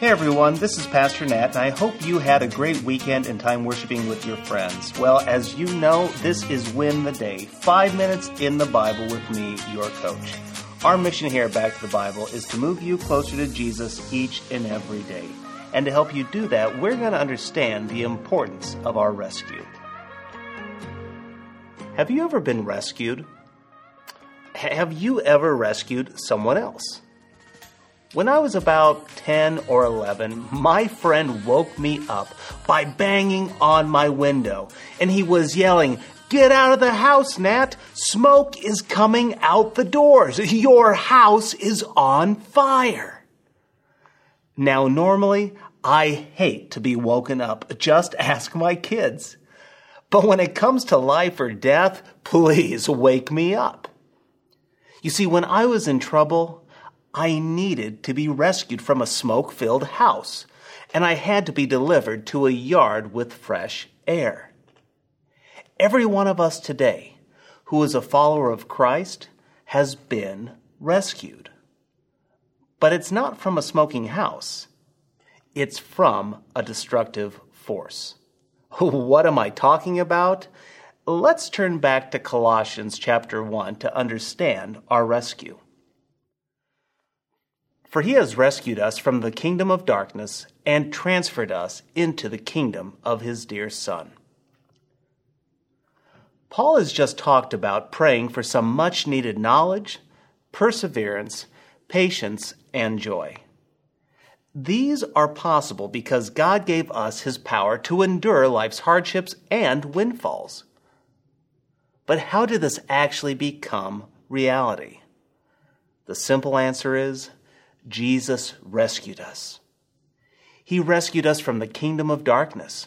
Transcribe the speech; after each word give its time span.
Hey 0.00 0.08
everyone, 0.08 0.54
this 0.54 0.78
is 0.78 0.86
Pastor 0.86 1.26
Nat, 1.26 1.48
and 1.48 1.56
I 1.58 1.68
hope 1.68 2.06
you 2.06 2.18
had 2.18 2.42
a 2.42 2.48
great 2.48 2.80
weekend 2.84 3.26
and 3.26 3.38
time 3.38 3.66
worshiping 3.66 4.08
with 4.08 4.24
your 4.24 4.38
friends. 4.38 4.98
Well, 4.98 5.20
as 5.20 5.56
you 5.56 5.66
know, 5.74 6.06
this 6.22 6.42
is 6.48 6.72
Win 6.72 7.04
the 7.04 7.12
Day 7.12 7.44
five 7.44 7.94
minutes 7.94 8.30
in 8.40 8.56
the 8.56 8.64
Bible 8.64 9.04
with 9.14 9.28
me, 9.28 9.58
your 9.74 9.90
coach. 9.90 10.38
Our 10.86 10.96
mission 10.96 11.30
here 11.30 11.50
Back 11.50 11.74
to 11.74 11.82
the 11.82 11.92
Bible 11.92 12.28
is 12.28 12.46
to 12.46 12.56
move 12.56 12.82
you 12.82 12.96
closer 12.96 13.36
to 13.36 13.46
Jesus 13.46 14.10
each 14.10 14.40
and 14.50 14.64
every 14.68 15.02
day. 15.02 15.28
And 15.74 15.84
to 15.84 15.92
help 15.92 16.14
you 16.14 16.24
do 16.32 16.48
that, 16.48 16.80
we're 16.80 16.96
going 16.96 17.12
to 17.12 17.20
understand 17.20 17.90
the 17.90 18.04
importance 18.04 18.78
of 18.86 18.96
our 18.96 19.12
rescue. 19.12 19.66
Have 21.96 22.10
you 22.10 22.24
ever 22.24 22.40
been 22.40 22.64
rescued? 22.64 23.26
Have 24.54 24.94
you 24.94 25.20
ever 25.20 25.54
rescued 25.54 26.18
someone 26.18 26.56
else? 26.56 27.02
When 28.12 28.28
I 28.28 28.40
was 28.40 28.56
about 28.56 29.08
10 29.18 29.60
or 29.68 29.84
11, 29.84 30.48
my 30.50 30.88
friend 30.88 31.44
woke 31.44 31.78
me 31.78 32.00
up 32.08 32.26
by 32.66 32.84
banging 32.84 33.52
on 33.60 33.88
my 33.88 34.08
window, 34.08 34.66
and 35.00 35.08
he 35.08 35.22
was 35.22 35.56
yelling, 35.56 36.00
Get 36.28 36.50
out 36.50 36.72
of 36.72 36.80
the 36.80 36.92
house, 36.92 37.38
Nat! 37.38 37.76
Smoke 37.94 38.64
is 38.64 38.82
coming 38.82 39.36
out 39.36 39.76
the 39.76 39.84
doors! 39.84 40.38
Your 40.52 40.92
house 40.92 41.54
is 41.54 41.84
on 41.96 42.34
fire! 42.34 43.24
Now, 44.56 44.88
normally, 44.88 45.54
I 45.84 46.08
hate 46.08 46.72
to 46.72 46.80
be 46.80 46.96
woken 46.96 47.40
up. 47.40 47.78
Just 47.78 48.16
ask 48.18 48.56
my 48.56 48.74
kids. 48.74 49.36
But 50.10 50.24
when 50.24 50.40
it 50.40 50.56
comes 50.56 50.84
to 50.86 50.98
life 50.98 51.38
or 51.38 51.52
death, 51.52 52.02
please 52.24 52.88
wake 52.88 53.30
me 53.30 53.54
up. 53.54 53.86
You 55.00 55.10
see, 55.10 55.26
when 55.26 55.44
I 55.44 55.66
was 55.66 55.86
in 55.86 56.00
trouble, 56.00 56.66
I 57.14 57.38
needed 57.38 58.02
to 58.04 58.14
be 58.14 58.28
rescued 58.28 58.80
from 58.80 59.02
a 59.02 59.06
smoke 59.06 59.52
filled 59.52 59.84
house, 59.84 60.46
and 60.94 61.04
I 61.04 61.14
had 61.14 61.46
to 61.46 61.52
be 61.52 61.66
delivered 61.66 62.26
to 62.28 62.46
a 62.46 62.50
yard 62.50 63.12
with 63.12 63.32
fresh 63.32 63.88
air. 64.06 64.52
Every 65.78 66.06
one 66.06 66.28
of 66.28 66.40
us 66.40 66.60
today 66.60 67.16
who 67.64 67.82
is 67.82 67.94
a 67.94 68.02
follower 68.02 68.50
of 68.50 68.68
Christ 68.68 69.28
has 69.66 69.94
been 69.94 70.50
rescued. 70.80 71.50
But 72.80 72.92
it's 72.92 73.12
not 73.12 73.38
from 73.38 73.56
a 73.56 73.62
smoking 73.62 74.06
house, 74.06 74.66
it's 75.54 75.78
from 75.78 76.42
a 76.54 76.62
destructive 76.62 77.40
force. 77.52 78.16
What 78.78 79.26
am 79.26 79.38
I 79.38 79.50
talking 79.50 79.98
about? 79.98 80.46
Let's 81.06 81.48
turn 81.48 81.78
back 81.78 82.10
to 82.10 82.18
Colossians 82.18 82.98
chapter 82.98 83.42
1 83.42 83.76
to 83.76 83.96
understand 83.96 84.78
our 84.88 85.04
rescue. 85.04 85.58
For 87.90 88.02
he 88.02 88.12
has 88.12 88.36
rescued 88.36 88.78
us 88.78 88.98
from 88.98 89.20
the 89.20 89.32
kingdom 89.32 89.68
of 89.68 89.84
darkness 89.84 90.46
and 90.64 90.92
transferred 90.92 91.50
us 91.50 91.82
into 91.96 92.28
the 92.28 92.38
kingdom 92.38 92.96
of 93.02 93.20
his 93.20 93.44
dear 93.44 93.68
Son. 93.68 94.12
Paul 96.50 96.78
has 96.78 96.92
just 96.92 97.18
talked 97.18 97.52
about 97.52 97.90
praying 97.90 98.28
for 98.28 98.44
some 98.44 98.66
much 98.70 99.08
needed 99.08 99.38
knowledge, 99.38 99.98
perseverance, 100.52 101.46
patience, 101.88 102.54
and 102.72 103.00
joy. 103.00 103.36
These 104.54 105.02
are 105.16 105.28
possible 105.28 105.88
because 105.88 106.30
God 106.30 106.66
gave 106.66 106.90
us 106.92 107.22
his 107.22 107.38
power 107.38 107.76
to 107.78 108.02
endure 108.02 108.46
life's 108.46 108.80
hardships 108.80 109.34
and 109.50 109.96
windfalls. 109.96 110.64
But 112.06 112.18
how 112.18 112.46
did 112.46 112.60
this 112.60 112.78
actually 112.88 113.34
become 113.34 114.06
reality? 114.28 115.00
The 116.06 116.14
simple 116.16 116.56
answer 116.56 116.96
is 116.96 117.30
Jesus 117.88 118.54
rescued 118.62 119.20
us. 119.20 119.60
He 120.64 120.78
rescued 120.78 121.26
us 121.26 121.40
from 121.40 121.58
the 121.58 121.66
kingdom 121.66 122.10
of 122.10 122.24
darkness. 122.24 122.86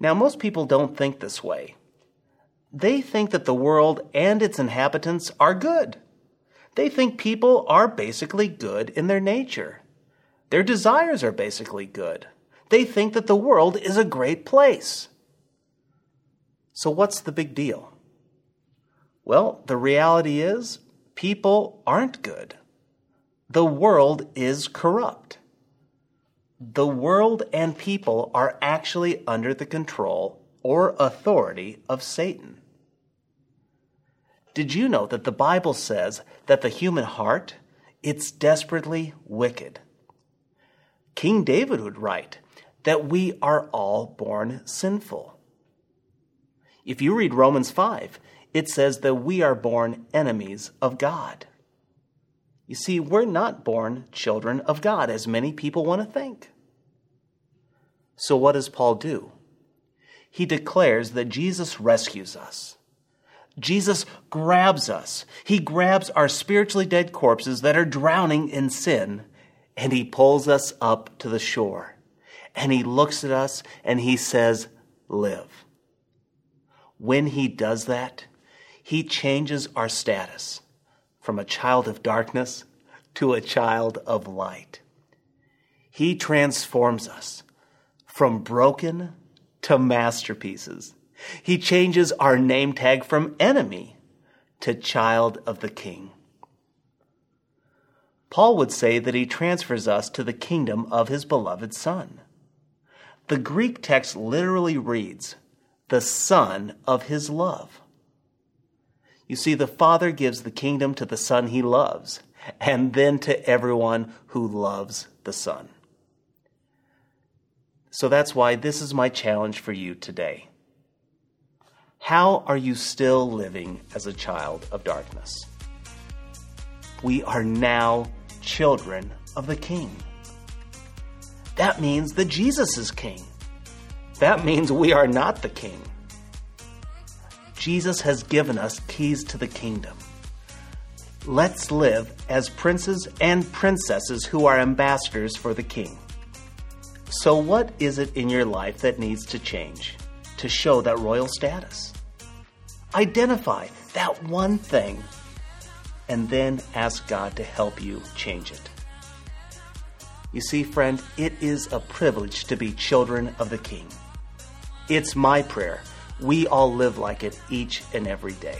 Now, 0.00 0.14
most 0.14 0.38
people 0.38 0.64
don't 0.66 0.96
think 0.96 1.20
this 1.20 1.42
way. 1.42 1.76
They 2.72 3.00
think 3.00 3.30
that 3.30 3.44
the 3.44 3.54
world 3.54 4.08
and 4.14 4.42
its 4.42 4.58
inhabitants 4.58 5.30
are 5.38 5.54
good. 5.54 5.98
They 6.74 6.88
think 6.88 7.18
people 7.18 7.64
are 7.68 7.86
basically 7.86 8.48
good 8.48 8.90
in 8.90 9.06
their 9.06 9.20
nature. 9.20 9.82
Their 10.50 10.62
desires 10.62 11.22
are 11.22 11.32
basically 11.32 11.86
good. 11.86 12.26
They 12.70 12.84
think 12.84 13.12
that 13.14 13.26
the 13.26 13.36
world 13.36 13.76
is 13.76 13.96
a 13.96 14.04
great 14.04 14.44
place. 14.44 15.08
So, 16.72 16.90
what's 16.90 17.20
the 17.20 17.32
big 17.32 17.54
deal? 17.54 17.92
Well, 19.24 19.62
the 19.66 19.76
reality 19.76 20.40
is, 20.40 20.80
people 21.14 21.82
aren't 21.86 22.22
good. 22.22 22.56
The 23.54 23.64
world 23.64 24.26
is 24.34 24.66
corrupt. 24.66 25.38
The 26.58 26.88
world 26.88 27.44
and 27.52 27.78
people 27.78 28.32
are 28.34 28.58
actually 28.60 29.22
under 29.28 29.54
the 29.54 29.64
control 29.64 30.44
or 30.64 30.96
authority 30.98 31.78
of 31.88 32.02
Satan. 32.02 32.60
Did 34.54 34.74
you 34.74 34.88
know 34.88 35.06
that 35.06 35.22
the 35.22 35.30
Bible 35.30 35.72
says 35.72 36.22
that 36.46 36.62
the 36.62 36.68
human 36.68 37.04
heart 37.04 37.54
it's 38.02 38.32
desperately 38.32 39.14
wicked? 39.24 39.78
King 41.14 41.44
David 41.44 41.80
would 41.80 41.98
write 41.98 42.38
that 42.82 43.06
we 43.06 43.38
are 43.40 43.68
all 43.68 44.16
born 44.18 44.62
sinful. 44.64 45.38
If 46.84 47.00
you 47.00 47.14
read 47.14 47.34
Romans 47.34 47.70
5, 47.70 48.18
it 48.52 48.68
says 48.68 48.98
that 49.02 49.14
we 49.14 49.42
are 49.42 49.54
born 49.54 50.06
enemies 50.12 50.72
of 50.82 50.98
God. 50.98 51.46
You 52.66 52.74
see, 52.74 52.98
we're 52.98 53.26
not 53.26 53.64
born 53.64 54.04
children 54.10 54.60
of 54.60 54.80
God, 54.80 55.10
as 55.10 55.26
many 55.26 55.52
people 55.52 55.84
want 55.84 56.00
to 56.00 56.10
think. 56.10 56.50
So, 58.16 58.36
what 58.36 58.52
does 58.52 58.68
Paul 58.68 58.94
do? 58.94 59.32
He 60.30 60.46
declares 60.46 61.10
that 61.10 61.28
Jesus 61.28 61.78
rescues 61.78 62.36
us. 62.36 62.76
Jesus 63.58 64.04
grabs 64.30 64.88
us. 64.88 65.24
He 65.44 65.58
grabs 65.58 66.10
our 66.10 66.28
spiritually 66.28 66.86
dead 66.86 67.12
corpses 67.12 67.60
that 67.60 67.76
are 67.76 67.84
drowning 67.84 68.48
in 68.48 68.70
sin, 68.70 69.24
and 69.76 69.92
he 69.92 70.04
pulls 70.04 70.48
us 70.48 70.72
up 70.80 71.16
to 71.18 71.28
the 71.28 71.38
shore. 71.38 71.96
And 72.56 72.72
he 72.72 72.82
looks 72.82 73.24
at 73.24 73.30
us 73.30 73.62
and 73.82 74.00
he 74.00 74.16
says, 74.16 74.68
Live. 75.08 75.64
When 76.98 77.26
he 77.26 77.48
does 77.48 77.84
that, 77.86 78.26
he 78.82 79.02
changes 79.02 79.68
our 79.76 79.88
status 79.88 80.60
from 81.24 81.38
a 81.38 81.44
child 81.44 81.88
of 81.88 82.02
darkness 82.02 82.64
to 83.14 83.32
a 83.32 83.40
child 83.40 83.96
of 84.06 84.28
light. 84.28 84.80
He 85.90 86.16
transforms 86.16 87.08
us 87.08 87.42
from 88.06 88.42
broken 88.42 89.14
to 89.62 89.78
masterpieces. 89.78 90.94
He 91.42 91.56
changes 91.56 92.12
our 92.12 92.36
name 92.36 92.74
tag 92.74 93.04
from 93.04 93.36
enemy 93.40 93.96
to 94.60 94.74
child 94.74 95.38
of 95.46 95.60
the 95.60 95.70
king. 95.70 96.10
Paul 98.28 98.58
would 98.58 98.70
say 98.70 98.98
that 98.98 99.14
he 99.14 99.24
transfers 99.24 99.88
us 99.88 100.10
to 100.10 100.24
the 100.24 100.34
kingdom 100.34 100.92
of 100.92 101.08
his 101.08 101.24
beloved 101.24 101.72
Son. 101.72 102.20
The 103.28 103.38
Greek 103.38 103.80
text 103.80 104.14
literally 104.14 104.76
reads, 104.76 105.36
the 105.88 106.02
Son 106.02 106.74
of 106.86 107.04
his 107.04 107.30
love. 107.30 107.80
You 109.26 109.36
see, 109.36 109.54
the 109.54 109.66
Father 109.66 110.10
gives 110.10 110.42
the 110.42 110.50
kingdom 110.50 110.94
to 110.94 111.06
the 111.06 111.16
Son 111.16 111.48
he 111.48 111.62
loves, 111.62 112.20
and 112.60 112.92
then 112.92 113.18
to 113.20 113.48
everyone 113.48 114.12
who 114.28 114.46
loves 114.46 115.08
the 115.24 115.32
Son. 115.32 115.68
So 117.90 118.08
that's 118.08 118.34
why 118.34 118.56
this 118.56 118.82
is 118.82 118.92
my 118.92 119.08
challenge 119.08 119.60
for 119.60 119.72
you 119.72 119.94
today. 119.94 120.48
How 122.00 122.44
are 122.46 122.56
you 122.56 122.74
still 122.74 123.30
living 123.30 123.80
as 123.94 124.06
a 124.06 124.12
child 124.12 124.66
of 124.70 124.84
darkness? 124.84 125.46
We 127.02 127.22
are 127.22 127.44
now 127.44 128.10
children 128.42 129.10
of 129.36 129.46
the 129.46 129.56
King. 129.56 129.90
That 131.56 131.80
means 131.80 132.12
that 132.14 132.26
Jesus 132.26 132.76
is 132.76 132.90
King. 132.90 133.22
That 134.18 134.44
means 134.44 134.70
we 134.70 134.92
are 134.92 135.06
not 135.06 135.40
the 135.40 135.48
King. 135.48 135.80
Jesus 137.64 138.02
has 138.02 138.22
given 138.24 138.58
us 138.58 138.78
keys 138.88 139.24
to 139.24 139.38
the 139.38 139.46
kingdom. 139.46 139.96
Let's 141.24 141.70
live 141.70 142.12
as 142.28 142.50
princes 142.50 143.08
and 143.22 143.50
princesses 143.52 144.26
who 144.26 144.44
are 144.44 144.58
ambassadors 144.58 145.34
for 145.34 145.54
the 145.54 145.62
king. 145.62 145.96
So, 147.08 147.38
what 147.38 147.72
is 147.78 147.98
it 147.98 148.14
in 148.18 148.28
your 148.28 148.44
life 148.44 148.82
that 148.82 148.98
needs 148.98 149.24
to 149.24 149.38
change 149.38 149.96
to 150.36 150.46
show 150.46 150.82
that 150.82 150.98
royal 150.98 151.26
status? 151.26 151.94
Identify 152.94 153.68
that 153.94 154.22
one 154.24 154.58
thing 154.58 155.02
and 156.10 156.28
then 156.28 156.60
ask 156.74 157.08
God 157.08 157.34
to 157.36 157.44
help 157.44 157.82
you 157.82 158.02
change 158.14 158.52
it. 158.52 158.68
You 160.34 160.42
see, 160.42 160.64
friend, 160.64 161.02
it 161.16 161.32
is 161.40 161.72
a 161.72 161.80
privilege 161.80 162.44
to 162.44 162.56
be 162.56 162.72
children 162.72 163.34
of 163.38 163.48
the 163.48 163.56
King. 163.56 163.88
It's 164.90 165.16
my 165.16 165.40
prayer 165.40 165.80
we 166.20 166.46
all 166.46 166.72
live 166.72 166.98
like 166.98 167.24
it 167.24 167.40
each 167.50 167.82
and 167.92 168.06
every 168.06 168.34
day. 168.34 168.58